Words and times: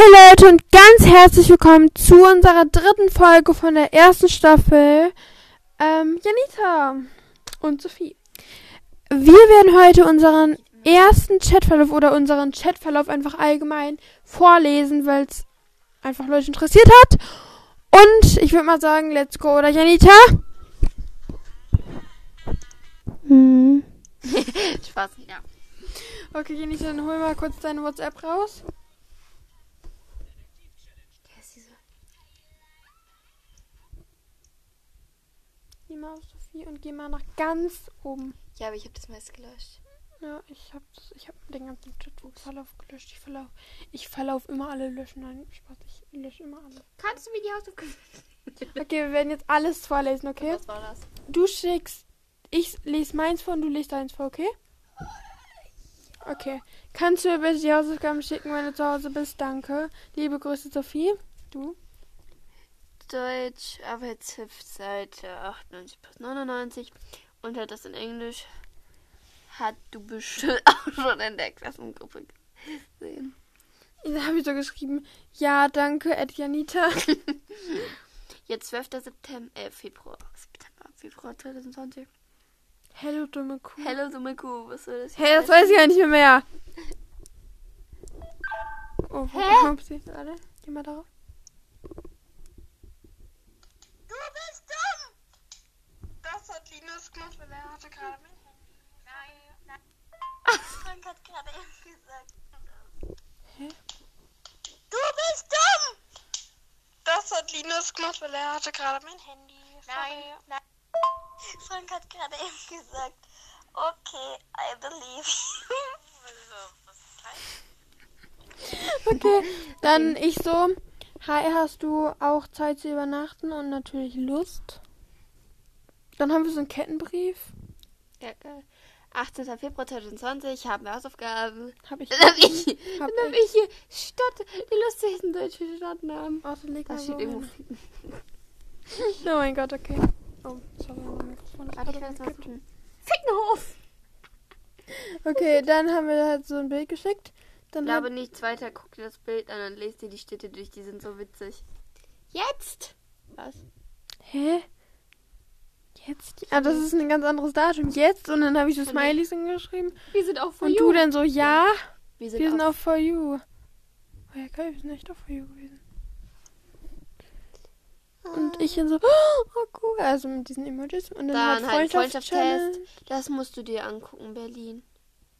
Hey 0.00 0.30
Leute 0.30 0.48
und 0.48 0.62
ganz 0.70 1.04
herzlich 1.04 1.50
willkommen 1.50 1.94
zu 1.94 2.24
unserer 2.24 2.64
dritten 2.64 3.10
Folge 3.10 3.52
von 3.52 3.74
der 3.74 3.92
ersten 3.92 4.30
Staffel. 4.30 5.12
Ähm, 5.78 6.18
Janita 6.24 6.94
und 7.60 7.82
Sophie. 7.82 8.16
Wir 9.10 9.34
werden 9.34 9.78
heute 9.78 10.06
unseren 10.06 10.56
ersten 10.86 11.38
Chatverlauf 11.38 11.92
oder 11.92 12.16
unseren 12.16 12.50
Chatverlauf 12.50 13.10
einfach 13.10 13.38
allgemein 13.38 13.98
vorlesen, 14.24 15.04
weil 15.04 15.26
es 15.28 15.44
einfach 16.00 16.26
Leute 16.28 16.46
interessiert 16.46 16.88
hat. 17.02 17.18
Und 17.94 18.38
ich 18.42 18.52
würde 18.52 18.64
mal 18.64 18.80
sagen, 18.80 19.10
let's 19.10 19.38
go, 19.38 19.58
oder 19.58 19.68
Janita? 19.68 20.16
Hm. 23.28 23.82
Spaß, 24.88 25.10
ja. 25.28 25.40
Okay, 26.32 26.54
Janita, 26.54 26.84
dann 26.84 27.04
hol 27.04 27.18
mal 27.18 27.34
kurz 27.34 27.58
deine 27.60 27.82
WhatsApp 27.82 28.22
raus. 28.22 28.64
Wer 31.40 31.40
ist 31.40 31.56
diese? 31.56 31.70
Mal 35.96 36.14
auf 36.14 36.24
Sophie 36.24 36.66
und 36.66 36.82
geh 36.82 36.92
mal 36.92 37.08
nach 37.08 37.22
ganz 37.36 37.90
oben. 38.02 38.34
Ja, 38.58 38.68
aber 38.68 38.76
ich 38.76 38.84
habe 38.84 38.94
das 38.94 39.08
meiste 39.08 39.32
gelöscht. 39.32 39.80
Ja, 40.20 40.42
ich 40.48 40.74
hab 40.74 40.82
das, 40.94 41.12
ich 41.16 41.28
hab 41.28 41.34
den 41.48 41.66
ganzen 41.66 41.94
Chatverlauf 41.98 42.68
gelöscht. 42.78 43.10
Ich 43.12 43.20
verlauf, 43.20 43.46
ich 43.90 44.08
verlauf 44.08 44.48
immer 44.48 44.68
alle 44.70 44.90
löschen. 44.90 45.22
Nein, 45.22 45.46
Spaß, 45.50 45.78
ich 45.86 46.20
lösche 46.20 46.42
immer 46.42 46.58
alle. 46.58 46.84
Kannst 46.98 47.26
du 47.26 47.30
mir 47.32 47.40
die 47.42 47.52
Hausaufgaben? 47.52 47.94
Okay, 48.78 49.04
wir 49.04 49.12
werden 49.12 49.30
jetzt 49.30 49.44
alles 49.46 49.86
vorlesen, 49.86 50.26
okay? 50.28 50.54
Was 50.54 50.66
war 50.66 50.80
das? 50.80 51.00
Du 51.28 51.46
schickst, 51.46 52.04
ich 52.50 52.76
lese 52.84 53.16
meins 53.16 53.42
vor 53.42 53.54
und 53.54 53.62
du 53.62 53.68
liest 53.68 53.92
deins 53.92 54.12
vor, 54.12 54.26
okay? 54.26 54.48
Okay. 56.26 56.60
Kannst 56.92 57.24
du 57.24 57.28
mir 57.28 57.38
bitte 57.38 57.60
die 57.60 57.72
Hausaufgaben 57.72 58.22
schicken, 58.22 58.52
wenn 58.52 58.66
du 58.66 58.74
zu 58.74 58.84
Hause 58.84 59.10
bist? 59.10 59.40
Danke. 59.40 59.88
Liebe 60.14 60.38
Grüße, 60.38 60.70
Sophie. 60.70 61.12
Du? 61.50 61.76
Deutsch, 63.12 63.78
Seite 64.64 65.28
98 65.28 65.98
bis 65.98 66.20
99. 66.20 66.92
Und 67.42 67.56
hat 67.56 67.70
das 67.70 67.84
in 67.84 67.94
Englisch. 67.94 68.46
Hat 69.58 69.76
du 69.90 70.00
bestimmt 70.00 70.62
auch 70.64 70.92
schon 70.92 71.20
in 71.20 71.36
der 71.36 71.52
Klassengruppe 71.52 72.26
gesehen. 72.98 73.34
Da 74.04 74.26
habe 74.26 74.38
ich 74.38 74.44
so 74.44 74.54
geschrieben. 74.54 75.06
Ja, 75.34 75.68
danke, 75.68 76.16
Ed 76.16 76.32
Janita. 76.32 76.88
Jetzt 78.46 78.68
12. 78.68 78.88
September, 79.02 79.50
äh, 79.54 79.70
Februar. 79.70 80.18
September, 80.34 80.90
Februar 80.96 81.36
2020. 81.36 82.06
Hello, 82.94 83.26
dumme 83.26 83.58
Kuh. 83.60 83.82
Hello, 83.84 84.10
dumme 84.10 84.34
Kuh, 84.36 84.68
was 84.68 84.84
soll 84.84 85.02
das? 85.02 85.16
Hey, 85.16 85.36
das 85.36 85.48
weiß 85.48 85.70
ich 85.70 85.76
ja 85.76 85.86
nicht 85.86 85.98
mehr. 85.98 86.06
mehr. 86.08 86.42
Oh, 89.10 89.26
Hä? 89.32 89.68
Upsi. 89.70 90.00
Warte, 90.06 90.36
geh 90.62 90.70
mal 90.70 90.82
darauf. 90.82 91.06
Du 91.82 91.90
bist 94.34 94.64
dumm! 94.68 95.14
Das 96.22 96.48
hat 97.00 97.12
Linus 97.12 97.12
gemacht, 97.12 97.38
weil 97.38 97.50
er 97.50 97.72
hatte 97.72 97.88
gerade 97.90 98.18
mein 98.22 98.38
Handy. 98.44 98.84
Nein, 99.04 99.56
nein. 99.66 99.80
Frank 100.82 101.06
hat 101.06 101.24
gerade 101.24 101.50
eben 101.50 101.72
gesagt. 101.82 102.34
Hä? 103.56 103.68
Du 104.90 104.96
bist 105.16 105.46
dumm! 105.50 105.96
Das 107.04 107.32
hat 107.32 107.52
Linus 107.52 107.94
gemacht, 107.94 108.20
weil 108.20 108.34
er 108.34 108.54
hatte 108.54 108.72
gerade 108.72 109.04
mein 109.06 109.18
Handy. 109.18 109.54
Nein, 109.86 110.38
nein. 110.46 110.60
Frank 111.66 111.90
hat 111.90 112.10
gerade 112.10 112.36
eben 112.36 112.68
gesagt. 112.68 113.16
Okay, 113.72 114.38
I 114.58 114.76
believe 114.80 115.28
you. 115.70 115.80
Okay, 119.06 119.42
dann 119.80 120.16
ich 120.16 120.34
so. 120.34 120.68
Hi, 121.26 121.52
hast 121.52 121.82
du 121.82 122.08
auch 122.20 122.46
Zeit 122.48 122.80
zu 122.80 122.90
übernachten 122.92 123.52
und 123.52 123.70
natürlich 123.70 124.14
Lust? 124.16 124.80
Dann 126.20 126.32
haben 126.32 126.44
wir 126.44 126.52
so 126.52 126.58
einen 126.58 126.68
Kettenbrief. 126.68 127.38
Ja, 128.20 128.32
geil. 128.40 128.62
18. 129.12 129.46
Februar 129.56 129.86
2020 129.86 130.66
haben 130.66 130.84
wir 130.84 130.94
Hausaufgaben. 130.94 131.72
Hab 131.88 131.98
ich. 131.98 132.10
Dann 132.10 132.20
hab 132.20 132.36
ich, 132.36 132.66
Hab 133.00 133.08
dann 133.08 133.26
hab 133.26 133.32
ich. 133.32 133.50
hier 133.52 133.68
Stadt, 133.88 134.46
die 134.70 134.84
lustigsten 134.84 135.32
deutschen 135.32 135.76
Stadtnamen. 135.78 136.44
Außer 136.44 136.68
leg 136.68 136.86
mal 136.90 136.98
so 136.98 137.18
irgendwo. 137.18 137.48
Oh 139.24 139.36
mein 139.36 139.54
Gott, 139.54 139.72
okay. 139.72 139.96
Oh, 140.44 140.56
sorry, 140.76 141.00
mein 141.00 141.28
Mikrofon 141.28 141.68
ist 141.68 141.76
Warte, 141.76 141.92
ich. 141.92 142.50
Fickenhof! 143.06 143.76
Okay, 145.24 145.62
dann 145.62 145.88
haben 145.90 146.08
wir 146.08 146.26
halt 146.26 146.44
so 146.44 146.56
ein 146.56 146.68
Bild 146.68 146.88
geschickt. 146.88 147.32
Dann 147.70 147.84
Ich 147.84 147.90
glaube 147.90 148.08
hab, 148.08 148.12
nichts 148.12 148.42
weiter, 148.42 148.72
guck 148.72 148.90
dir 148.96 149.04
das 149.04 149.18
Bild 149.18 149.48
an 149.48 149.72
und 149.72 149.78
lest 149.78 150.02
dir 150.02 150.08
die 150.08 150.18
Städte 150.18 150.50
durch, 150.50 150.70
die 150.72 150.82
sind 150.82 151.00
so 151.00 151.18
witzig. 151.18 151.62
Jetzt! 152.32 152.96
Was? 153.36 153.54
Hä? 154.22 154.60
Jetzt? 156.10 156.46
Ah, 156.50 156.60
das 156.60 156.76
ist 156.76 156.92
ein 156.94 157.08
ganz 157.08 157.24
anderes 157.24 157.52
Datum. 157.52 157.88
Jetzt? 157.90 158.28
Und 158.28 158.40
dann 158.40 158.58
habe 158.58 158.70
ich 158.70 158.76
so 158.76 158.84
Smileys 158.84 159.28
hingeschrieben. 159.28 159.92
Wir 160.12 160.24
sind 160.24 160.40
auch 160.40 160.52
for 160.52 160.66
Und 160.66 160.74
you. 160.74 160.86
du 160.86 160.92
dann 160.92 161.12
so, 161.12 161.22
ja, 161.22 161.66
wir 162.18 162.30
sind, 162.30 162.40
wir 162.40 162.50
sind 162.50 162.60
auch 162.60 162.68
auf 162.68 162.76
For 162.76 162.96
You. 162.96 163.34
Oh 163.36 164.38
ja, 164.38 164.46
geil, 164.48 164.72
wir 164.72 164.80
sind 164.80 164.90
echt 164.90 165.10
auf 165.10 165.18
For 165.18 165.34
You 165.34 165.46
gewesen. 165.46 165.80
Und 168.22 168.60
ich 168.60 168.74
dann 168.74 168.88
so, 168.88 168.96
oh 169.02 169.66
cool, 169.82 169.98
also 170.00 170.28
mit 170.28 170.48
diesen 170.48 170.66
Emojis. 170.66 171.10
Und 171.12 171.28
dann, 171.28 171.62
Dann 171.62 171.72
halt 171.72 171.92
Freundschaftschallenge. 171.92 172.72
Freundschaftstest. 172.74 173.10
Das 173.10 173.28
musst 173.28 173.56
du 173.56 173.62
dir 173.62 173.86
angucken, 173.86 174.34
Berlin. 174.34 174.82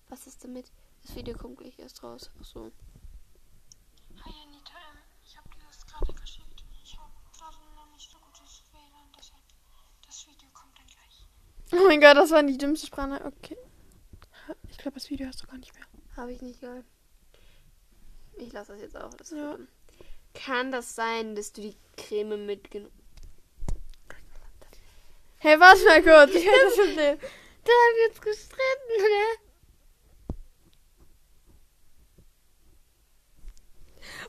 Was 0.08 0.26
ist 0.26 0.42
damit? 0.44 0.70
Das 1.02 1.14
Video 1.14 1.36
kommt 1.36 1.58
gleich 1.58 1.78
erst 1.78 2.02
raus. 2.02 2.30
Ach 2.40 2.44
so. 2.44 2.70
Hi 4.24 4.32
Anita, 4.46 4.72
ähm, 4.92 4.98
ich 5.24 5.36
habe 5.36 5.48
dir 5.50 5.64
das 5.68 5.86
gerade 5.86 6.12
geschickt. 6.12 6.64
Ich 6.82 6.96
habe 6.98 7.12
gerade 7.36 7.56
noch 7.74 7.90
nicht 7.92 8.10
so 8.10 8.18
gutes 8.18 8.62
WLAN, 8.72 9.12
deshalb 9.16 9.42
das 10.06 10.26
Video 10.26 10.48
kommt 10.52 10.76
dann 10.76 10.86
gleich. 10.86 11.26
Oh 11.72 11.84
mein 11.86 12.00
Gott, 12.00 12.16
das 12.16 12.30
war 12.30 12.42
die 12.42 12.58
dümmste 12.58 12.86
Sprache. 12.86 13.24
Okay. 13.24 13.56
Ich 14.68 14.78
glaube, 14.78 14.94
das 14.94 15.08
Video 15.10 15.28
hast 15.28 15.42
du 15.42 15.46
gar 15.46 15.58
nicht 15.58 15.74
mehr. 15.74 15.84
Habe 16.16 16.32
ich 16.32 16.42
nicht 16.42 16.60
gehört. 16.60 16.84
Ich 18.36 18.52
lasse 18.52 18.72
das 18.72 18.80
jetzt 18.80 18.96
auch. 18.96 19.14
Das 19.14 19.30
Ja. 19.30 19.56
Kann 20.32 20.70
das 20.70 20.94
sein, 20.94 21.34
dass 21.34 21.52
du 21.52 21.60
die 21.60 21.76
Creme 21.96 22.46
mitgenommen 22.46 22.92
Hey, 25.42 25.58
warte 25.58 25.82
mal 25.86 26.02
kurz. 26.02 26.34
Ich 26.34 26.44
das 26.44 26.76
schon 26.76 26.94
sehen. 26.94 27.18
Da 27.62 27.72
haben 27.72 27.96
wir 27.96 28.08
uns 28.08 28.20
gestritten, 28.22 28.88
ne? 28.98 29.50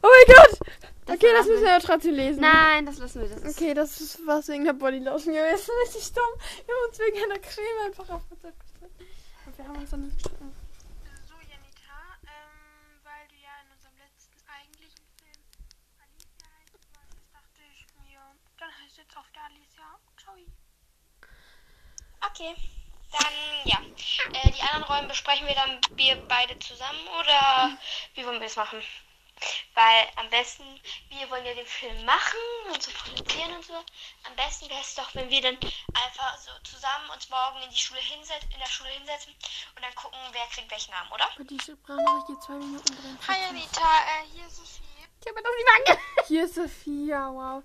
Oh 0.03 0.09
mein 0.09 0.35
Gott. 0.35 0.59
Das 1.05 1.15
okay, 1.15 1.33
das 1.35 1.47
müssen 1.47 1.63
wir 1.63 1.71
ja 1.71 1.79
trotzdem 1.79 2.13
lesen. 2.13 2.41
Nein, 2.41 2.85
das 2.85 2.99
lassen 2.99 3.21
wir. 3.21 3.29
Das 3.29 3.41
ist 3.41 3.57
Okay, 3.57 3.73
das 3.73 4.01
ist 4.01 4.19
was 4.25 4.47
wegen 4.47 4.65
der 4.65 4.73
Bodylotion 4.73 5.33
gewesen. 5.33 5.71
Richtig 5.83 6.13
dumm. 6.13 6.33
Wir 6.65 6.75
haben 6.75 6.89
uns 6.89 6.99
wegen 6.99 7.23
einer 7.23 7.39
Creme 7.39 7.85
einfach 7.85 8.09
auf 8.09 8.21
WhatsApp 8.29 8.59
gestritten. 8.59 9.05
Und 9.45 9.57
wir 9.57 9.67
haben 9.67 9.77
uns 9.77 9.89
dann 9.89 10.09
gestritten. 10.13 10.53
So, 11.25 11.33
Janita, 11.41 11.97
ähm, 12.21 13.01
weil 13.03 13.27
du 13.29 13.35
ja 13.35 13.49
in 13.65 13.71
unserem 13.73 13.97
letzten 13.97 14.37
eigentlichen 14.45 15.01
Film 15.17 15.41
Alicia 15.97 16.47
wolltest, 16.93 17.33
dachte 17.33 17.61
ich 17.73 17.85
mir, 18.05 18.21
dann 18.59 18.69
heißt 18.69 18.97
jetzt 18.97 19.17
auf 19.17 19.25
der 19.33 19.43
Alicia. 19.49 19.89
Ciao. 20.21 20.37
Okay, 22.29 22.53
dann 23.11 23.33
ja. 23.65 23.79
Äh, 24.33 24.51
die 24.51 24.61
anderen 24.61 24.83
Rollen 24.83 25.07
besprechen 25.07 25.47
wir 25.47 25.55
dann 25.55 25.81
wir 25.97 26.15
beide 26.27 26.57
zusammen 26.59 27.01
oder 27.19 27.77
wie 28.13 28.23
wollen 28.23 28.39
wir 28.39 28.47
das 28.47 28.55
machen? 28.55 28.79
Weil 29.73 30.07
am 30.17 30.29
besten, 30.29 30.63
wir 31.09 31.29
wollen 31.29 31.45
ja 31.45 31.53
den 31.53 31.65
Film 31.65 32.03
machen 32.05 32.39
und 32.73 32.83
so 32.83 32.91
produzieren 32.91 33.53
und 33.53 33.63
so. 33.63 33.73
Am 33.73 34.35
besten 34.35 34.69
wäre 34.69 34.81
es 34.81 34.95
doch, 34.95 35.15
wenn 35.15 35.29
wir 35.29 35.41
dann 35.41 35.55
einfach 35.93 36.37
so 36.37 36.51
zusammen 36.63 37.09
uns 37.13 37.29
morgen 37.29 37.61
in 37.63 37.69
die 37.69 37.77
Schule 37.77 38.01
hinsetzen, 38.01 38.51
in 38.51 38.59
der 38.59 38.65
Schule 38.67 38.89
hinsetzen 38.89 39.33
und 39.75 39.81
dann 39.81 39.95
gucken, 39.95 40.19
wer 40.31 40.45
kriegt 40.47 40.69
welchen 40.69 40.91
Namen, 40.91 41.11
oder? 41.11 41.25
Und 41.37 41.49
die 41.49 41.59
Sprachnachricht 41.59 42.27
geht 42.27 42.43
zwei 42.43 42.53
Minuten 42.53 42.95
drin. 42.95 43.17
Hi 43.27 43.49
Anita, 43.49 43.81
äh, 43.81 44.27
hier 44.33 44.45
ist 44.45 44.57
Sophie. 44.57 44.81
Ich 45.21 45.27
habe 45.27 45.41
das 45.41 45.51
nicht 45.55 45.89
ange 45.89 46.27
Hier 46.27 46.45
ist 46.45 46.55
Sophia, 46.55 47.31
wow. 47.31 47.63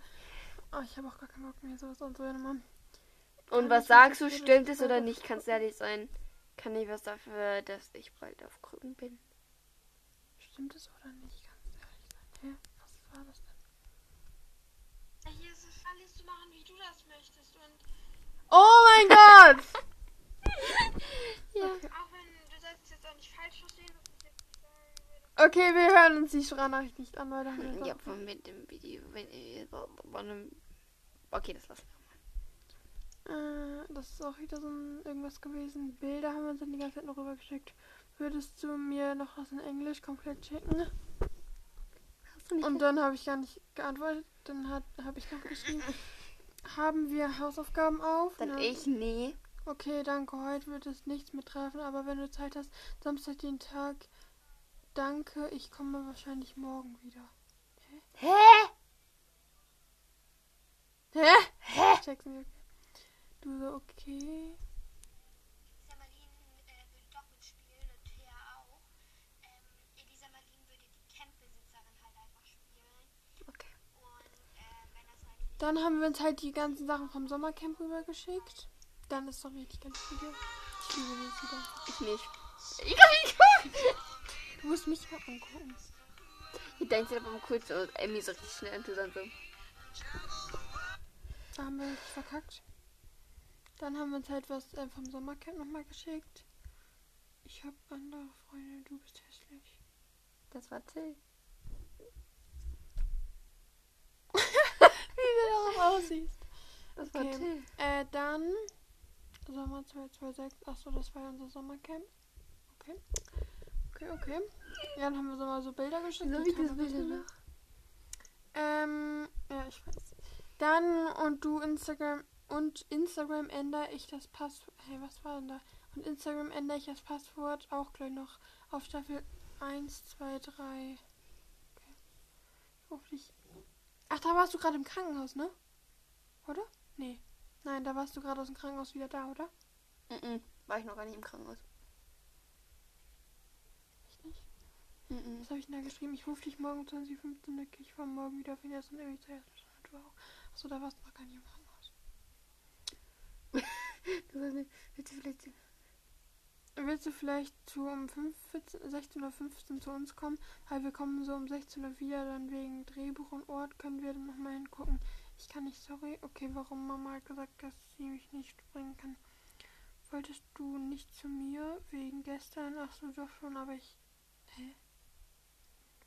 Oh, 0.72 0.82
ich 0.82 0.96
habe 0.96 1.08
auch 1.08 1.18
gar 1.18 1.28
keinen 1.28 1.50
Bock 1.50 1.62
mehr, 1.62 1.78
sowas 1.78 2.02
anzuhören, 2.02 2.62
Und 3.50 3.70
was 3.70 3.86
sagst 3.86 4.20
du? 4.20 4.30
Stimmt 4.30 4.68
es 4.68 4.80
oder 4.80 5.00
nicht? 5.00 5.24
Kann 5.24 5.38
es 5.38 5.48
ehrlich 5.48 5.74
sein? 5.76 6.08
Kann 6.56 6.76
ich 6.76 6.88
was 6.88 7.02
dafür, 7.02 7.62
dass 7.62 7.90
ich 7.94 8.12
bald 8.14 8.44
auf 8.44 8.60
Krücken 8.62 8.94
bin? 8.94 9.18
Stimmt 10.38 10.74
es 10.74 10.90
oder 11.00 11.12
nicht? 11.12 11.45
Hä? 12.46 12.54
Was 12.80 12.92
war 13.18 13.24
das 13.24 13.42
denn? 13.44 15.32
Hier 15.34 15.52
ist 15.52 15.64
es 15.68 15.84
alles 15.90 16.14
zu 16.16 16.24
machen, 16.24 16.50
wie 16.52 16.62
du 16.64 16.74
das 16.78 17.04
möchtest 17.06 17.56
und 17.56 17.76
Oh 18.50 18.84
mein 18.86 19.08
Gott! 19.08 19.64
Ja. 21.54 21.64
auch 21.64 22.12
wenn 22.12 22.26
du 22.50 22.60
sollst 22.60 22.90
jetzt 22.90 23.06
auch 23.06 23.16
nicht 23.16 23.32
falsch 23.34 23.60
verstehen, 23.60 23.90
was 23.96 24.04
ich 24.18 24.24
jetzt 24.24 24.44
sagen 24.60 25.08
würde. 25.08 25.48
Okay, 25.48 25.74
wir 25.74 25.88
hören 25.88 26.16
uns 26.22 26.30
die 26.32 26.44
Sprachnachricht 26.44 26.98
nicht 26.98 27.16
an, 27.18 27.30
weil 27.30 27.44
da 27.44 27.50
haben 27.52 27.78
wir 27.80 27.86
Ja, 27.86 27.94
von 27.96 28.24
mit 28.24 28.46
dem 28.46 28.68
Video. 28.68 29.02
Wenn, 29.12 29.26
okay, 31.30 31.52
das 31.54 31.66
lassen 31.68 31.86
wir. 33.24 33.32
äh, 33.34 33.86
das 33.88 34.10
ist 34.10 34.24
auch 34.24 34.38
wieder 34.38 34.60
so 34.60 34.68
ein 34.68 35.00
irgendwas 35.04 35.40
gewesen. 35.40 35.96
Bilder 35.96 36.32
haben 36.34 36.44
wir 36.44 36.50
uns 36.50 36.60
dann 36.60 36.72
die 36.72 36.78
ganze 36.78 36.96
Zeit 36.96 37.06
noch 37.06 37.16
rübergeschickt. 37.16 37.72
Würdest 38.18 38.62
du 38.62 38.76
mir 38.76 39.14
noch 39.14 39.36
was 39.38 39.50
in 39.52 39.60
Englisch 39.60 40.02
komplett 40.02 40.44
schicken? 40.44 40.90
Nicht 42.52 42.64
Und 42.64 42.78
dann 42.78 43.00
habe 43.00 43.14
ich 43.14 43.24
gar 43.24 43.36
nicht 43.36 43.60
geantwortet. 43.74 44.24
Dann 44.44 44.68
hat 44.68 44.84
habe 45.04 45.18
ich 45.18 45.30
noch 45.32 45.42
geschrieben, 45.42 45.82
haben 46.76 47.10
wir 47.10 47.38
Hausaufgaben 47.38 48.00
auf? 48.00 48.36
Dann 48.36 48.50
Na, 48.50 48.58
ich, 48.58 48.86
nee. 48.86 49.34
Okay, 49.64 50.04
danke. 50.04 50.36
Heute 50.36 50.68
wird 50.68 50.86
es 50.86 51.06
nichts 51.06 51.32
mit 51.32 51.46
treffen, 51.46 51.80
aber 51.80 52.06
wenn 52.06 52.18
du 52.18 52.30
Zeit 52.30 52.54
hast, 52.54 52.70
Samstag 53.02 53.38
den 53.38 53.58
Tag. 53.58 53.96
Danke, 54.94 55.48
ich 55.48 55.70
komme 55.70 56.06
wahrscheinlich 56.06 56.56
morgen 56.56 56.96
wieder. 57.02 57.28
Hä? 58.14 58.28
Hä? 61.10 61.34
Hä? 61.58 61.96
Check's 62.02 62.24
nicht. 62.26 62.50
Du 63.40 63.58
so, 63.58 63.74
okay. 63.74 64.56
Elisa 65.82 65.96
Marlin 65.98 66.30
äh, 66.66 66.84
würde 66.92 67.08
doch 67.12 67.28
mitspielen 67.30 67.90
und 67.90 68.04
Thea 68.04 68.36
auch. 68.56 68.80
Ähm, 69.42 69.64
Elisa 69.96 70.26
Marlin 70.32 70.62
würde 70.68 70.84
die 70.88 71.14
Campbesitzerin 71.14 71.96
halt 72.02 72.16
einfach 72.16 72.44
spielen. 72.44 73.04
Okay. 73.48 73.74
Und 73.96 74.34
äh, 74.56 74.86
wenn 74.94 75.06
das 75.06 75.20
halt 75.26 75.40
nicht 75.40 75.55
Dann 75.66 75.80
haben 75.80 75.98
wir 75.98 76.06
uns 76.06 76.20
halt 76.20 76.42
die 76.42 76.52
ganzen 76.52 76.86
Sachen 76.86 77.10
vom 77.10 77.26
Sommercamp 77.26 77.80
rübergeschickt. 77.80 78.68
Dann 79.08 79.26
ist 79.26 79.44
doch 79.44 79.52
richtig 79.52 79.80
geiles 79.80 79.98
Video. 80.12 80.32
Ich 80.88 80.96
liebe 80.96 81.08
das 81.26 81.42
wieder. 81.42 81.58
Ich 81.88 82.00
nicht. 82.00 82.24
Ich 82.84 82.96
kann 82.96 83.08
nicht 83.24 83.36
gucken. 83.36 83.72
Du 84.62 84.68
musst 84.68 84.86
mich 84.86 85.10
mal 85.10 85.20
angucken. 85.26 85.74
Ich 86.78 86.88
denke, 86.88 87.16
hat 87.16 87.26
aber 87.26 87.40
cool 87.50 87.60
so. 87.66 87.74
Emmy 87.94 88.22
so 88.22 88.30
richtig 88.30 88.48
schnell 88.52 88.78
und 88.78 88.86
du 88.86 88.94
dann 88.94 89.10
so. 89.12 89.20
Da 91.56 91.64
haben 91.64 91.80
wir 91.80 91.86
richtig 91.88 92.10
verkackt. 92.10 92.62
Dann 93.78 93.98
haben 93.98 94.10
wir 94.10 94.18
uns 94.18 94.28
halt 94.28 94.48
was 94.48 94.72
äh, 94.74 94.86
vom 94.86 95.10
Sommercamp 95.10 95.58
nochmal 95.58 95.84
geschickt. 95.84 96.44
Ich 97.42 97.64
habe 97.64 97.74
andere 97.90 98.28
Freunde, 98.48 98.88
du 98.88 99.00
bist 99.00 99.20
hässlich. 99.26 99.80
Das 100.50 100.70
war 100.70 100.86
Till. 100.86 101.16
Wie 105.16 105.25
du 105.36 105.74
darauf 105.74 105.94
aussiehst. 105.94 106.38
Das 106.96 107.14
war 107.14 107.20
Okay. 107.22 107.36
Till. 107.38 107.62
Äh, 107.78 108.04
dann 108.10 108.42
Sommer 109.46 109.84
2026. 109.84 110.66
Achso, 110.68 110.90
das 110.90 111.14
war 111.14 111.22
ja 111.22 111.28
unser 111.28 111.48
Sommercamp. 111.48 112.04
Okay. 112.80 112.96
Okay, 113.94 114.10
okay. 114.10 114.40
Ja, 114.96 115.04
dann 115.10 115.16
haben 115.16 115.28
wir 115.28 115.36
so 115.36 115.44
mal 115.46 115.62
so 115.62 115.72
Bilder 115.72 116.02
geschickt. 116.02 116.30
So 116.30 116.38
wie 116.44 116.50
das 116.50 116.56
keiner 116.56 116.74
Bild 116.74 116.92
wissen 116.92 117.10
will. 117.10 117.18
noch. 117.18 117.26
Ähm, 118.54 119.28
ja, 119.50 119.66
ich 119.68 119.86
weiß. 119.86 119.96
Dann 120.58 121.06
und 121.24 121.44
du 121.44 121.60
Instagram 121.60 122.24
und 122.48 122.86
Instagram 122.90 123.48
ändere 123.50 123.90
ich 123.92 124.06
das 124.06 124.26
Passwort. 124.28 124.74
Hey, 124.88 124.98
was 125.00 125.22
war 125.24 125.38
denn 125.40 125.48
da? 125.48 125.60
Und 125.94 126.06
Instagram 126.06 126.50
ändere 126.50 126.78
ich 126.78 126.86
das 126.86 127.00
Passwort 127.02 127.66
auch 127.70 127.92
gleich 127.92 128.12
noch 128.12 128.38
auf 128.70 128.84
Staffel 128.84 129.22
1, 129.60 130.06
2, 130.06 130.38
3. 130.38 130.98
Okay. 131.74 131.94
Hoffentlich. 132.90 133.32
Ach, 134.08 134.20
da 134.20 134.34
warst 134.34 134.54
du 134.54 134.58
gerade 134.58 134.76
im 134.76 134.84
Krankenhaus, 134.84 135.34
ne? 135.36 135.50
Oder? 136.46 136.62
Nee. 136.96 137.20
Nein, 137.64 137.82
da 137.84 137.94
warst 137.94 138.16
du 138.16 138.20
gerade 138.20 138.40
aus 138.40 138.46
dem 138.46 138.56
Krankenhaus 138.56 138.94
wieder 138.94 139.08
da, 139.08 139.26
oder? 139.26 139.50
Mhm. 140.10 140.40
War 140.66 140.78
ich 140.78 140.84
noch 140.84 140.96
gar 140.96 141.04
nicht 141.04 141.16
im 141.16 141.20
Krankenhaus. 141.20 141.58
Ich 144.08 144.24
nicht. 144.24 144.42
Mhm. 145.08 145.40
Was 145.40 145.50
habe 145.50 145.58
ich 145.58 145.66
denn 145.66 145.74
da 145.74 145.80
geschrieben? 145.80 146.14
Ich 146.14 146.26
rufe 146.26 146.42
dich 146.42 146.58
morgen 146.58 146.80
um 146.80 146.86
20.15 146.86 147.48
Uhr. 147.48 147.66
Ich 147.78 147.92
fahre 147.92 148.08
morgen 148.08 148.38
wieder 148.38 148.52
auf 148.52 148.64
ihn 148.64 148.70
erst 148.70 148.92
und 148.92 148.98
irgendwie 148.98 149.20
zuerst. 149.20 149.64
Du 149.90 149.96
auch. 149.96 150.14
Achso, 150.52 150.68
da 150.68 150.80
warst 150.80 150.98
du 150.98 151.06
noch 151.06 151.14
gar 151.14 151.24
nicht 151.24 151.36
im 151.36 151.44
Krankenhaus. 151.44 151.92
Du. 154.32 154.40
Willst 154.96 155.12
vielleicht. 155.12 155.50
Willst 156.76 157.06
du 157.06 157.10
vielleicht 157.10 157.54
zu 157.68 157.88
um 157.88 158.06
16.15 158.06 159.72
Uhr 159.72 159.80
zu 159.80 159.90
uns 159.90 160.14
kommen? 160.14 160.38
Weil 160.68 160.84
wir 160.84 160.92
kommen 160.92 161.24
so 161.24 161.34
um 161.34 161.48
16 161.48 161.82
Uhr 161.82 161.98
wieder, 161.98 162.24
dann 162.24 162.50
wegen 162.50 162.84
Drehbuch 162.84 163.32
und 163.32 163.48
Ort 163.48 163.78
können 163.78 164.02
wir 164.02 164.12
dann 164.12 164.26
nochmal 164.26 164.52
hingucken. 164.52 165.00
Ich 165.38 165.48
kann 165.48 165.64
nicht, 165.64 165.82
sorry. 165.82 166.18
Okay, 166.20 166.50
warum 166.52 166.86
Mama 166.86 167.14
hat 167.14 167.24
gesagt, 167.24 167.62
dass 167.62 167.72
sie 167.96 168.04
mich 168.04 168.30
nicht 168.32 168.56
bringen 168.72 168.94
kann. 168.98 169.16
Wolltest 170.10 170.42
du 170.54 170.76
nicht 170.76 171.14
zu 171.16 171.28
mir 171.28 171.80
wegen 171.90 172.22
gestern? 172.22 172.76
Ach 172.78 172.92
so, 172.92 173.10
doch 173.10 173.30
schon, 173.40 173.56
aber 173.56 173.72
ich. 173.72 173.96
Hä? 174.56 174.74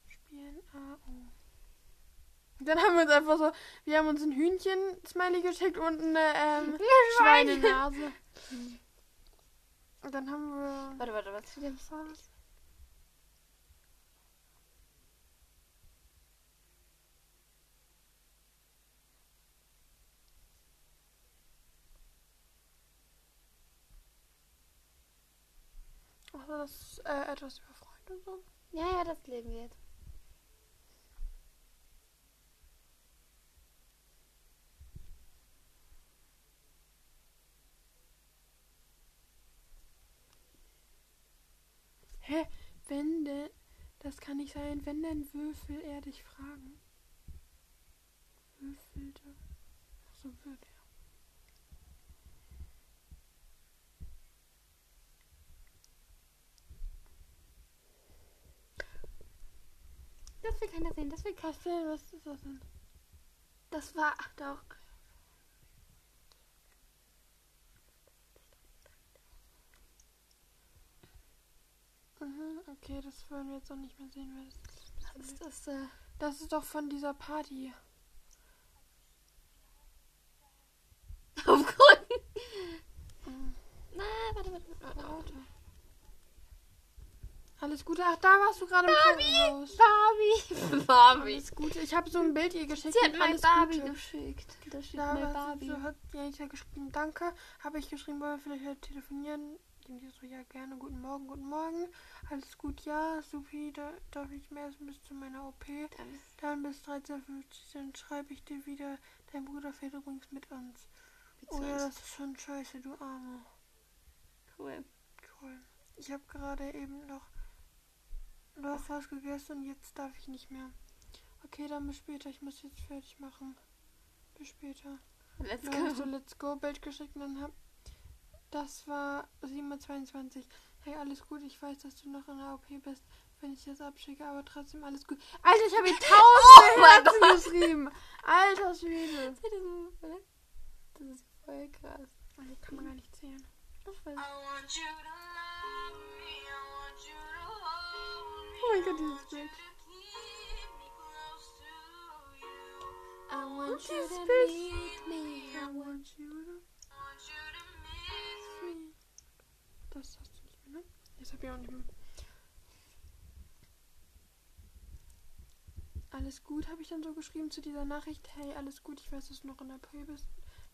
Spielen 0.08 0.60
AO. 0.74 1.32
Dann 2.60 2.78
haben 2.78 2.96
wir 2.96 3.04
uns 3.04 3.12
einfach 3.12 3.38
so, 3.38 3.52
wir 3.86 3.98
haben 3.98 4.08
uns 4.08 4.22
ein 4.22 4.34
Hühnchen-Smiley 4.34 5.42
geschickt 5.42 5.78
und 5.78 6.00
eine 6.00 6.34
ähm, 6.36 6.78
Schweinenase. 7.18 8.12
Und 10.02 10.14
dann 10.14 10.30
haben 10.30 10.56
wir. 10.56 10.94
Warte, 11.00 11.14
warte, 11.14 11.34
was 11.34 11.52
für 11.54 11.62
das 11.62 11.92
war? 11.92 12.06
Also 26.34 26.58
das 26.58 26.98
äh, 27.06 27.32
etwas 27.32 27.60
über 27.60 27.74
Freunde 27.76 28.14
und 28.14 28.24
so. 28.26 28.44
Ja, 28.72 28.88
ja, 28.98 29.04
das 29.04 29.28
lesen 29.28 29.52
wir 29.52 29.62
jetzt. 29.62 29.78
Hä? 42.22 42.46
Wenn 42.90 43.24
denn. 43.24 43.50
Das 44.00 44.18
kann 44.18 44.38
nicht 44.38 44.54
sein, 44.54 44.86
wenn 44.86 45.04
denn 45.04 45.32
Würfel 45.34 45.80
er 45.82 46.02
dich 46.02 46.24
fragen. 46.24 46.80
Würfelte. 48.58 49.36
Achso, 50.08 50.30
würde 50.44 50.66
er. 50.66 50.80
Das 60.42 60.62
will 60.62 60.70
keiner 60.70 60.94
sehen, 60.94 61.10
das 61.10 61.24
will 61.24 61.36
keiner. 61.36 61.54
Denn? 61.64 61.90
Was 61.90 62.02
ist 62.14 62.26
das 62.26 62.42
denn? 62.42 62.60
Das 63.70 63.96
war 63.96 64.20
doch. 64.38 64.64
Mhm, 72.22 72.59
okay, 72.72 73.02
das 73.02 73.30
wollen 73.30 73.48
wir 73.50 73.56
jetzt 73.58 73.72
auch 73.72 73.76
nicht 73.76 73.98
mehr 74.00 74.10
sehen, 74.10 74.34
weil 74.36 74.50
das 74.50 75.16
Was 75.16 75.32
ist 75.32 75.42
das? 75.46 75.68
Äh, 75.68 75.86
Das 76.20 76.42
ist 76.42 76.52
doch 76.52 76.64
von 76.64 76.90
dieser 76.90 77.14
Party. 77.14 77.74
aufgrund. 81.46 82.08
Mhm. 83.26 83.56
Na, 83.96 84.04
warte, 84.34 84.52
warte, 84.52 84.66
warte. 84.82 85.04
Warte. 85.08 85.34
Alles 87.62 87.84
Gute. 87.84 88.04
Ach, 88.06 88.16
da 88.18 88.30
warst 88.40 88.62
du 88.62 88.66
gerade 88.68 88.88
im 88.88 88.94
Krankenhaus. 88.94 89.76
Barbie. 89.78 90.86
Barbie. 90.86 91.34
Alles 91.34 91.52
Gute. 91.56 91.80
Ich 91.80 91.94
habe 91.94 92.10
so 92.10 92.20
ein 92.20 92.34
Bild 92.34 92.54
ihr 92.54 92.66
geschickt. 92.68 92.94
Sie 92.94 93.06
hat 93.06 93.20
alles 93.20 93.42
Barbie 93.42 93.80
Gute. 93.80 93.92
geschickt. 93.94 94.58
Da 94.72 94.82
steht 94.82 95.00
Da 95.00 95.14
Barbie. 95.16 95.68
so, 95.68 95.82
hat 95.82 95.96
Janita 96.14 96.46
geschrieben, 96.46 96.92
danke. 96.92 97.34
Habe 97.64 97.80
ich 97.80 97.90
geschrieben, 97.90 98.22
wollen 98.22 98.38
wir 98.38 98.44
vielleicht 98.44 98.66
heute 98.66 98.82
telefonieren? 98.82 99.58
Die 99.90 100.12
so, 100.12 100.28
ja, 100.28 100.44
gerne. 100.44 100.78
Guten 100.78 101.02
Morgen, 101.02 101.28
guten 101.28 101.50
Morgen. 101.50 101.88
Alles 102.30 102.56
gut, 102.60 102.82
ja. 102.86 103.24
Supi, 103.24 103.74
da 103.74 103.92
darf 104.12 104.32
ich 104.32 104.52
mehr 104.52 104.68
essen 104.68 104.86
bis 104.86 105.02
zu 105.02 105.16
meiner 105.16 105.48
OP. 105.48 105.66
Dann 106.38 106.62
bis 106.62 106.84
13.50 106.84 107.24
dann 107.74 107.96
schreibe 107.96 108.32
ich 108.32 108.44
dir 108.44 108.64
wieder. 108.68 109.00
Dein 109.32 109.46
Bruder 109.46 109.74
fährt 109.74 109.96
übrigens 109.96 110.32
mit 110.32 110.50
uns. 110.52 110.88
Oh 111.48 111.64
ja, 111.64 111.80
das 111.80 111.98
ist 111.98 112.10
schon 112.10 112.36
scheiße, 112.38 112.82
du 112.82 112.94
Arme. 113.00 113.44
Cool. 114.60 114.86
Toll. 115.40 115.60
Ich 115.96 116.12
habe 116.12 116.24
gerade 116.28 116.72
eben 116.76 117.08
noch, 117.08 117.26
noch 118.58 118.88
was 118.90 119.10
gegessen 119.10 119.58
und 119.58 119.64
jetzt 119.64 119.98
darf 119.98 120.16
ich 120.20 120.28
nicht 120.28 120.52
mehr. 120.52 120.70
Okay, 121.44 121.68
dann 121.68 121.88
bis 121.88 121.98
später. 121.98 122.30
Ich 122.30 122.44
muss 122.44 122.62
jetzt 122.62 122.80
fertig 122.82 123.20
machen. 123.20 123.56
Bis 124.36 124.50
später. 124.50 125.00
Let's 125.40 125.64
ich 125.64 125.96
so 125.96 126.04
go. 126.04 126.10
Let's 126.10 126.38
Go 126.38 126.56
Bild 126.58 126.80
geschickt 126.84 127.16
und 127.16 127.22
dann 127.22 127.42
hab. 127.42 127.52
Das 128.52 128.88
war 128.88 129.28
7.22 129.44 130.44
Hey, 130.82 130.96
alles 130.96 131.22
gut. 131.28 131.42
Ich 131.44 131.62
weiß, 131.62 131.80
dass 131.80 131.96
du 131.96 132.10
noch 132.10 132.28
in 132.28 132.38
der 132.38 132.54
OP 132.54 132.66
bist, 132.84 133.04
wenn 133.42 133.54
ich 133.54 133.64
das 133.66 133.82
abschicke, 133.82 134.26
aber 134.26 134.44
trotzdem 134.46 134.84
alles 134.84 135.06
gut. 135.06 135.20
Alter, 135.44 135.66
ich 135.68 135.76
habe 135.78 135.88
hier 135.88 136.00
tausend 136.00 136.78
mein 136.80 137.04
Herzen 137.04 137.52
geschrieben. 137.52 137.92
Alter 138.24 138.74
Schwede. 138.76 139.36
Das 140.94 141.08
ist 141.08 141.26
voll 141.46 141.70
krass. 141.70 142.10
Alter, 142.38 142.56
kann 142.62 142.76
man 142.76 142.86
gar 142.86 142.94
nicht 142.96 143.14
zählen. 143.16 143.46
Das 143.86 143.94
ist 143.96 144.04
voll 144.04 144.16
want 144.16 144.76
you 144.76 144.84
to 144.84 145.10
love 145.36 145.98
me, 146.00 146.48
I 146.48 146.60
want 146.74 147.00
you 147.08 147.20
to 147.36 147.44
hold 147.66 148.26
me. 148.32 148.60
Oh 148.62 148.68
mein 148.72 148.84
Gott, 148.86 149.00
dieses 149.00 149.26
Bild. 149.30 149.52
I 153.32 153.46
want 153.46 153.82
you 153.88 153.96
Dieses 153.96 154.10
to 154.18 154.26
Bild. 154.26 154.50
meet 154.50 155.08
me. 155.08 155.24
I 155.56 155.68
want 155.72 156.08
you 156.18 156.30
to 156.46 156.62
I 156.90 156.98
want 156.98 157.22
you 157.30 157.42
to 157.56 157.64
miss 157.86 158.46
me. 158.64 158.94
Das 159.92 160.18
hast 160.20 160.38
du 160.38 160.44
nicht 160.44 160.68
mehr, 160.68 160.82
ne? 160.82 160.88
Das 161.18 161.34
hab 161.34 161.44
ich 161.44 161.50
auch 161.50 161.58
nicht 161.58 161.72
mehr. 161.72 161.84
alles 166.12 166.44
gut, 166.44 166.68
habe 166.68 166.82
ich 166.82 166.90
dann 166.90 167.04
so 167.04 167.14
geschrieben 167.14 167.52
zu 167.52 167.62
dieser 167.62 167.86
Nachricht. 167.86 168.28
Hey, 168.36 168.54
alles 168.56 168.84
gut, 168.84 169.00
ich 169.00 169.12
weiß, 169.12 169.30
dass 169.30 169.42
du 169.42 169.48
noch 169.48 169.62
in 169.62 169.70
der 169.70 169.78
Pö 169.78 170.06
bist. 170.06 170.28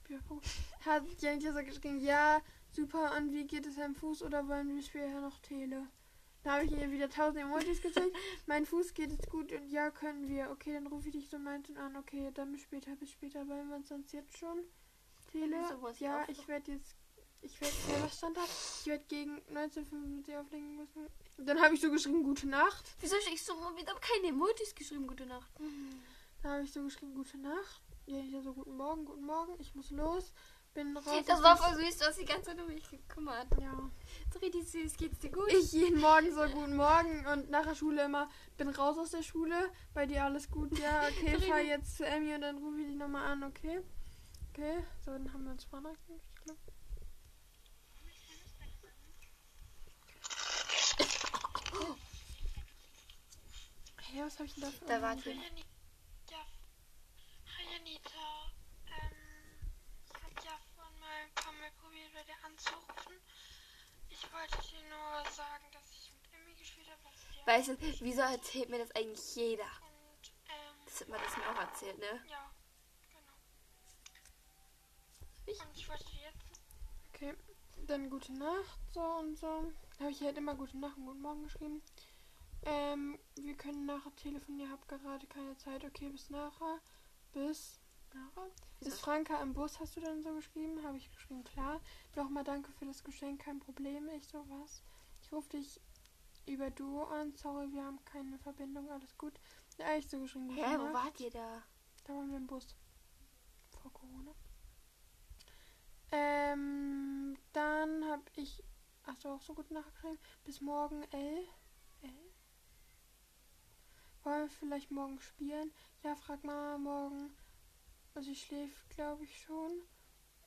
Hat 0.85 1.03
Janitja 1.19 1.51
so 1.51 1.63
geschrieben, 1.63 1.99
ja, 1.99 2.41
super, 2.71 3.15
und 3.17 3.31
wie 3.31 3.45
geht 3.45 3.65
es 3.65 3.75
deinem 3.75 3.95
Fuß 3.95 4.21
oder 4.23 4.47
wollen 4.47 4.75
wir 4.75 4.83
später 4.83 5.19
noch 5.21 5.39
Tele? 5.39 5.87
Da 6.43 6.53
habe 6.53 6.65
ich 6.65 6.71
ihr 6.73 6.91
wieder 6.91 7.09
tausend 7.09 7.41
Emojis 7.41 7.81
geschickt. 7.81 8.15
mein 8.45 8.67
Fuß 8.67 8.93
geht 8.93 9.11
es 9.11 9.27
gut 9.29 9.51
und 9.51 9.67
ja, 9.69 9.89
können 9.89 10.27
wir. 10.27 10.51
Okay, 10.51 10.73
dann 10.73 10.85
rufe 10.85 11.07
ich 11.07 11.15
dich 11.15 11.27
so 11.27 11.39
meinten 11.39 11.75
an. 11.77 11.95
Okay, 11.95 12.29
dann 12.35 12.51
bis 12.51 12.61
später, 12.61 12.95
bis 12.95 13.09
später, 13.09 13.47
wollen 13.47 13.67
wir 13.69 13.77
uns 13.77 13.89
sonst 13.89 14.13
jetzt 14.13 14.37
schon 14.37 14.59
Tele? 15.31 15.57
Ja, 15.97 16.23
ich 16.27 16.47
werde 16.47 16.73
jetzt, 16.73 16.95
ich 17.45 17.61
werde, 17.61 17.75
ja, 17.89 18.03
was 18.03 18.17
stand 18.17 18.35
da? 18.35 18.43
Ich 18.43 18.85
werde 18.87 19.05
gegen 19.07 19.37
1955 19.49 20.35
auflegen 20.35 20.75
müssen. 20.75 21.07
Dann 21.37 21.61
habe 21.61 21.75
ich 21.75 21.81
so 21.81 21.91
geschrieben, 21.91 22.23
gute 22.23 22.47
Nacht. 22.47 22.85
Wieso 22.99 23.15
schickst 23.21 23.47
du 23.47 23.55
mal 23.55 23.75
wieder 23.77 23.93
keine 23.95 24.29
Emojis 24.29 24.73
geschrieben? 24.73 25.07
Gute 25.07 25.25
Nacht. 25.25 25.51
Da 26.41 26.53
habe 26.53 26.63
ich 26.63 26.71
so 26.71 26.83
geschrieben, 26.83 27.13
gute 27.13 27.37
Nacht. 27.37 27.81
Ja, 28.07 28.19
ich 28.19 28.31
so, 28.43 28.53
guten 28.53 28.75
Morgen, 28.75 29.05
guten 29.05 29.25
Morgen. 29.25 29.55
Ich 29.59 29.73
muss 29.75 29.91
los. 29.91 30.33
Bin 30.73 30.95
raus. 30.97 31.23
Das 31.25 31.41
war 31.41 31.55
voll 31.55 31.75
süß, 31.75 31.97
du 31.99 32.05
hast 32.05 32.19
die 32.19 32.25
ganze 32.25 32.47
Zeit 32.47 32.59
um 32.59 32.67
mich 32.67 32.89
gekümmert. 32.89 33.47
Ja. 33.61 33.89
So 34.33 34.39
richtig 34.39 34.69
süß, 34.69 34.97
geht's 34.97 35.19
dir 35.19 35.31
gut? 35.31 35.47
Ich 35.53 35.71
jeden 35.71 36.01
Morgen 36.01 36.33
so, 36.33 36.41
guten 36.49 36.75
Morgen. 36.75 37.25
Und 37.27 37.49
nach 37.49 37.65
der 37.65 37.75
Schule 37.75 38.03
immer, 38.03 38.29
bin 38.57 38.69
raus 38.69 38.97
aus 38.97 39.11
der 39.11 39.23
Schule. 39.23 39.71
Bei 39.93 40.05
dir 40.05 40.25
alles 40.25 40.51
gut? 40.51 40.77
Ja, 40.77 41.07
okay, 41.09 41.39
fahr 41.39 41.61
jetzt 41.61 41.97
zu 41.97 42.05
Emmy 42.05 42.35
und 42.35 42.41
dann 42.41 42.57
rufe 42.57 42.79
ich 42.79 42.87
dich 42.87 42.95
nochmal 42.97 43.31
an, 43.31 43.43
okay? 43.43 43.81
Okay, 44.51 44.83
so, 45.05 45.11
dann 45.11 45.31
haben 45.31 45.45
wir 45.45 45.51
uns 45.51 45.63
Sprachnachrichten 45.63 46.15
geschickt, 46.15 46.43
glaub. 46.43 46.57
Hey, 54.15 54.23
was 54.23 54.35
habe 54.39 54.45
ich 54.45 54.53
denn 54.53 54.63
da 54.63 54.71
für 54.71 54.85
Da 54.85 55.01
war 55.01 55.13
die. 55.17 55.29
Ja. 56.31 56.45
Hi 57.51 57.75
Anita. 57.75 58.47
Ähm, 58.87 59.11
ich 60.07 60.23
habe 60.23 60.35
ja 60.41 60.57
vorhin 60.73 60.99
mal 61.01 61.19
ein 61.21 61.33
paar 61.35 61.51
Mal 61.51 61.69
probiert, 61.81 62.13
bei 62.13 62.23
dir 62.23 62.39
anzurufen. 62.45 63.19
Ich 64.09 64.23
wollte 64.31 64.57
dir 64.69 64.87
nur 64.87 65.29
sagen, 65.35 65.65
dass 65.73 65.91
ich 65.91 66.13
mit 66.13 66.31
Emmy 66.31 66.55
gespielt 66.55 66.87
habe. 66.87 67.01
Weißt 67.45 67.67
du, 67.67 67.77
wieso 68.05 68.21
erzählt 68.21 68.69
mir 68.69 68.77
das 68.77 68.91
eigentlich 68.95 69.35
jeder? 69.35 69.65
Und, 69.83 70.31
ähm, 70.47 70.75
Das 70.85 71.01
hat 71.01 71.09
man 71.09 71.19
das 71.21 71.35
mir 71.35 71.49
auch 71.51 71.59
erzählt, 71.59 71.99
ne? 71.99 72.23
ja, 72.29 72.51
genau. 73.11 73.35
Ich? 75.45 75.59
Und 75.59 75.75
ich 75.75 75.89
wollte 75.89 76.05
dir 76.05 76.21
jetzt 76.21 76.61
Okay, 77.13 77.33
dann 77.85 78.09
gute 78.09 78.31
Nacht, 78.31 78.79
so 78.93 79.01
und 79.01 79.37
so. 79.37 79.73
Habe 79.99 80.11
ich 80.11 80.21
halt 80.21 80.37
immer 80.37 80.55
gute 80.55 80.77
Nacht 80.77 80.95
und 80.95 81.05
guten 81.05 81.21
Morgen 81.21 81.43
geschrieben. 81.43 81.83
Ähm, 82.63 83.19
wir 83.35 83.55
können 83.55 83.85
nachher 83.85 84.15
telefonieren, 84.15 84.71
hab 84.71 84.87
gerade 84.87 85.27
keine 85.27 85.57
Zeit. 85.57 85.83
Okay, 85.83 86.09
bis 86.09 86.29
nachher. 86.29 86.79
Bis 87.33 87.79
nachher. 88.13 88.49
Ist 88.79 88.99
Franka 88.99 89.41
im 89.41 89.53
Bus, 89.53 89.79
hast 89.79 89.95
du 89.95 90.01
dann 90.01 90.21
so 90.21 90.33
geschrieben? 90.35 90.83
Habe 90.83 90.97
ich 90.97 91.11
geschrieben, 91.11 91.43
klar. 91.43 91.81
Nochmal 92.15 92.43
danke 92.43 92.71
für 92.71 92.85
das 92.85 93.03
Geschenk, 93.03 93.41
kein 93.41 93.59
Problem. 93.59 94.09
Ich 94.09 94.27
so, 94.27 94.45
was? 94.49 94.83
Ich 95.21 95.31
rufe 95.31 95.49
dich 95.49 95.81
über 96.45 96.69
Duo 96.69 97.05
an. 97.05 97.33
Sorry, 97.35 97.71
wir 97.71 97.83
haben 97.83 98.03
keine 98.05 98.37
Verbindung, 98.39 98.89
alles 98.91 99.17
gut. 99.17 99.33
Ja, 99.77 99.95
ich 99.97 100.07
so 100.07 100.19
geschrieben. 100.19 100.49
Hä, 100.51 100.77
wo 100.77 100.93
wart 100.93 101.19
ihr 101.19 101.31
da? 101.31 101.63
Da 102.05 102.13
waren 102.13 102.29
wir 102.29 102.37
im 102.37 102.47
Bus. 102.47 102.75
Vor 103.81 103.91
Corona. 103.91 104.33
Ähm, 106.11 107.37
dann 107.53 108.05
habe 108.05 108.23
ich. 108.35 108.63
Hast 109.03 109.23
du 109.23 109.29
auch 109.29 109.41
so 109.41 109.53
gut 109.53 109.69
nachgeschrieben? 109.71 110.17
Bis 110.45 110.61
morgen 110.61 111.03
L. 111.11 111.47
Wollen 114.25 114.41
wir 114.41 114.49
vielleicht 114.49 114.89
morgen 114.89 115.19
spielen? 115.19 115.71
Ja, 116.01 116.15
frag 116.15 116.43
mal 116.43 116.79
morgen. 116.79 117.31
Also 118.15 118.29
sie 118.31 118.35
schläft, 118.35 118.89
glaube 118.89 119.23
ich, 119.23 119.39
schon. 119.43 119.71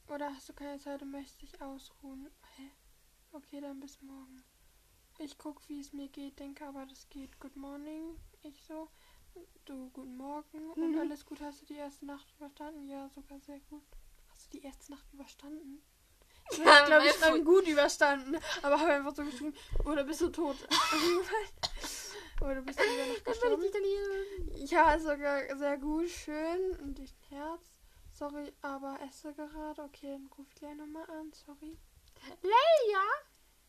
Oder 0.09 0.35
hast 0.35 0.49
du 0.49 0.53
keine 0.53 0.81
Zeit 0.81 1.01
und 1.01 1.13
möchtest 1.13 1.43
dich 1.43 1.63
ausruhen? 1.63 2.29
Hä? 2.57 2.71
Okay, 3.31 3.61
dann 3.61 3.79
bis 3.79 4.03
morgen. 4.03 4.43
Ich 5.21 5.39
guck, 5.39 5.69
wie 5.69 5.81
es 5.81 5.93
mir 5.93 6.09
geht, 6.09 6.41
denke 6.41 6.67
aber, 6.67 6.87
das 6.87 7.09
geht. 7.09 7.39
Good 7.39 7.55
morning. 7.55 8.17
Ich 8.43 8.61
so. 8.65 8.89
Du, 9.65 9.91
guten 9.91 10.17
Morgen. 10.17 10.71
Und 10.73 10.95
Mhm. 10.95 10.99
alles 10.99 11.25
gut, 11.25 11.41
hast 11.41 11.61
du 11.63 11.67
die 11.67 11.77
erste 11.77 12.05
Nacht 12.05 12.27
überstanden? 12.37 12.89
Ja, 12.89 13.09
sogar 13.11 13.39
sehr 13.39 13.61
gut. 13.71 13.85
Hast 14.31 14.47
du 14.53 14.59
die 14.59 14.65
erste 14.65 14.91
Nacht 14.91 15.07
überstanden? 15.13 15.81
Ich 16.51 16.59
Ja, 16.65 16.85
glaube, 16.85 17.07
ich 17.07 17.23
habe 17.23 17.45
gut 17.45 17.69
überstanden. 17.69 18.39
Aber 18.63 18.81
habe 18.81 18.95
einfach 18.95 19.15
so 19.15 19.23
geschrieben, 19.25 19.55
oder 19.85 20.03
bist 20.03 20.21
du 20.21 20.31
tot? 20.31 20.57
bist 22.63 22.79
du 22.79 22.85
über 22.85 23.07
Nacht 23.07 23.25
gestorben? 23.25 23.65
Ja, 24.67 24.99
sogar 24.99 25.57
sehr 25.57 25.79
gut, 25.79 26.09
schön. 26.09 26.77
Und 26.83 26.99
ich 26.99 27.13
ein 27.13 27.37
Herz. 27.37 27.79
Sorry, 28.13 28.53
aber 28.63 28.99
esse 29.09 29.33
gerade. 29.33 29.83
Okay, 29.83 30.13
dann 30.13 30.29
ruf 30.37 30.47
ich 30.49 30.55
gleich 30.57 30.77
nochmal 30.77 31.09
an. 31.11 31.33
Sorry. 31.33 31.77
Leia! 32.43 33.05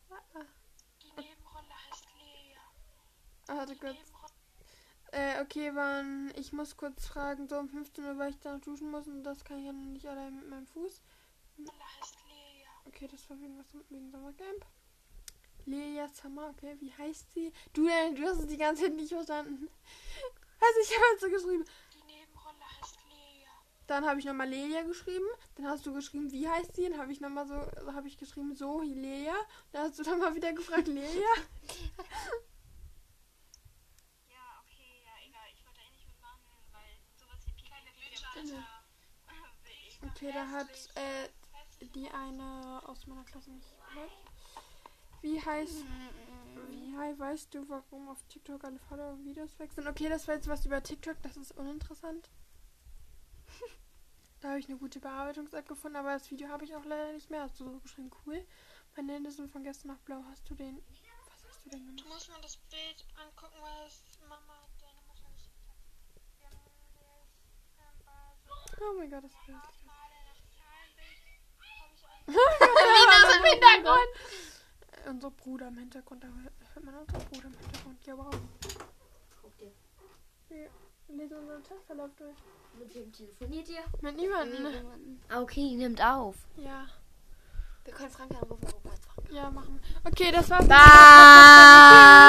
Ah, 0.09 0.41
die 1.01 1.07
Nebenrolle 1.07 1.73
heißt 1.89 2.07
Lea. 2.17 2.57
ah, 3.47 3.65
kurz. 3.65 3.97
Nebenrolle 3.97 4.29
Äh, 5.11 5.41
okay, 5.41 5.71
wann. 5.73 6.31
Ich 6.35 6.53
muss 6.53 6.77
kurz 6.77 7.07
fragen, 7.07 7.47
so 7.47 7.57
um 7.57 7.69
15 7.69 8.03
Uhr, 8.05 8.17
weil 8.17 8.31
ich 8.31 8.39
da 8.39 8.53
noch 8.53 8.61
duschen 8.61 8.91
muss 8.91 9.07
und 9.07 9.23
das 9.23 9.43
kann 9.43 9.59
ich 9.59 9.65
ja 9.65 9.71
noch 9.71 9.85
nicht 9.85 10.07
allein 10.07 10.35
mit 10.35 10.49
meinem 10.49 10.67
Fuß. 10.67 11.01
heißt 11.57 12.17
Lea. 12.27 12.65
Okay, 12.85 13.07
das 13.07 13.29
war 13.29 13.39
wegen 13.39 13.57
was 13.57 13.67
wegen 13.89 14.11
Sommercamp. 14.11 14.65
Lelia 15.65 16.07
Summer, 16.07 16.49
okay, 16.49 16.75
wie 16.79 16.93
heißt 16.93 17.33
sie? 17.33 17.51
Du, 17.73 17.87
äh, 17.87 18.13
du 18.13 18.23
hast 18.27 18.39
es 18.39 18.47
die 18.47 18.57
ganze 18.57 18.83
Zeit 18.83 18.95
nicht 18.95 19.13
verstanden. 19.13 19.69
Also 20.61 20.79
ich 20.81 20.93
habe 20.93 21.05
halt 21.09 21.19
so 21.21 21.29
geschrieben. 21.29 21.65
Die 21.93 22.03
Nebenrolle 22.13 22.65
heißt 22.81 22.97
Lea. 23.09 23.45
Dann 23.87 24.05
habe 24.05 24.19
ich 24.19 24.25
nochmal 24.25 24.49
Lelia 24.49 24.83
geschrieben. 24.83 25.25
Dann 25.55 25.67
hast 25.67 25.85
du 25.85 25.93
geschrieben, 25.93 26.31
wie 26.31 26.47
heißt 26.47 26.75
sie? 26.75 26.89
Dann 26.89 26.99
habe 26.99 27.11
ich 27.11 27.21
nochmal 27.21 27.47
so, 27.47 27.53
also 27.53 27.93
habe 27.93 28.07
ich 28.07 28.17
geschrieben, 28.17 28.55
so, 28.55 28.81
Lelia. 28.81 29.35
Dann 29.71 29.83
hast 29.83 29.97
du 29.99 30.03
dann 30.03 30.19
mal 30.19 30.35
wieder 30.35 30.53
gefragt, 30.53 30.87
Lelia. 30.87 31.05
Ja, 34.27 34.61
okay, 34.63 35.03
ja, 35.05 35.13
egal. 35.27 35.47
Ich 35.53 35.65
wollte 35.65 35.79
eigentlich 35.79 36.05
mit 36.07 36.19
Manuel, 36.19 36.59
weil 36.71 36.99
sowas 37.15 37.39
wie 37.45 37.53
Pika 37.53 37.75
Pika 38.35 38.67
Okay, 40.09 40.31
da 40.33 40.47
hat 40.47 40.69
äh, 40.95 41.29
die 41.95 42.09
eine 42.09 42.81
aus 42.85 43.07
meiner 43.07 43.23
Klasse 43.23 43.51
nicht 43.51 43.69
gehört. 43.69 44.11
Wie 45.21 45.41
heißt, 45.43 45.83
wie 46.69 46.97
hei- 46.97 47.17
weißt 47.17 47.53
du, 47.53 47.67
warum 47.69 48.07
auf 48.09 48.23
TikTok 48.29 48.63
alle 48.63 48.79
Follower 48.79 49.11
und 49.13 49.25
Videos 49.25 49.57
wechseln? 49.59 49.87
Okay, 49.87 50.07
das 50.09 50.27
war 50.27 50.35
jetzt 50.35 50.47
was 50.47 50.65
über 50.65 50.81
TikTok, 50.81 51.21
das 51.21 51.35
ist 51.37 51.51
uninteressant. 51.57 52.29
da 54.41 54.49
habe 54.49 54.59
ich 54.59 54.69
eine 54.69 54.77
gute 54.77 54.99
Bearbeitungs-App 54.99 55.67
gefunden, 55.67 55.97
aber 55.97 56.13
das 56.13 56.29
Video 56.31 56.47
habe 56.49 56.63
ich 56.65 56.75
auch 56.75 56.85
leider 56.85 57.13
nicht 57.13 57.29
mehr. 57.29 57.41
Hast 57.43 57.59
du 57.59 57.65
so 57.69 57.79
geschrieben, 57.79 58.11
cool. 58.25 58.45
Meine 58.95 59.13
Hände 59.13 59.31
sind 59.31 59.51
von 59.51 59.63
gestern 59.63 59.89
nach 59.89 59.99
blau. 59.99 60.23
Hast 60.29 60.49
du 60.49 60.55
den, 60.55 60.81
was 61.27 61.43
hast 61.49 61.65
du 61.65 61.69
denn 61.69 61.85
Du 61.85 62.03
gemacht? 62.03 62.13
musst 62.13 62.29
mal 62.29 62.41
das 62.41 62.57
Bild 62.57 63.05
angucken, 63.15 63.57
weil 63.61 63.87
es 63.87 64.01
Mama 64.27 64.67
deine 64.79 65.01
Mutter 65.07 65.29
nicht 65.31 65.49
hat. 65.49 65.75
Ähm, 67.77 68.81
Oh 68.81 68.93
mein 68.97 69.09
Gott, 69.11 69.23
das 69.23 69.31
ist 69.31 69.37
hässlich. 69.39 69.85
Habe 72.29 72.37
ich 72.37 72.61
ein 72.79 72.95
Videos 72.95 73.35
im 73.37 73.43
Hintergrund. 73.43 74.09
Unser 75.09 75.31
Bruder 75.31 75.69
im 75.69 75.77
Hintergrund, 75.77 76.23
da 76.23 76.27
hört 76.27 76.85
man 76.85 76.93
unseren 76.95 77.21
Bruder 77.29 77.45
im 77.47 77.57
Hintergrund. 77.57 78.05
Ja, 78.05 78.15
wow. 78.17 78.35
Wir 80.49 80.69
lesen 81.07 81.37
unseren 81.37 81.63
Testverlauf 81.63 82.11
durch. 82.15 82.37
Mit 82.77 82.93
wem 82.93 83.11
telefoniert 83.11 83.69
ihr? 83.69 83.81
Mit 84.01 84.15
niemandem. 84.17 84.63
ne? 84.63 84.83
Ah, 85.29 85.41
okay, 85.41 85.75
nimmt 85.75 85.99
auf. 86.03 86.35
Ja, 86.57 86.85
Wir 87.85 87.93
können 87.93 88.11
Frank 88.11 88.31
anrufen. 88.39 88.67
Ja, 89.31 89.49
machen. 89.49 89.79
Okay, 90.03 90.31
das 90.31 90.47
war's. 90.49 90.67
Bye. 90.67 92.19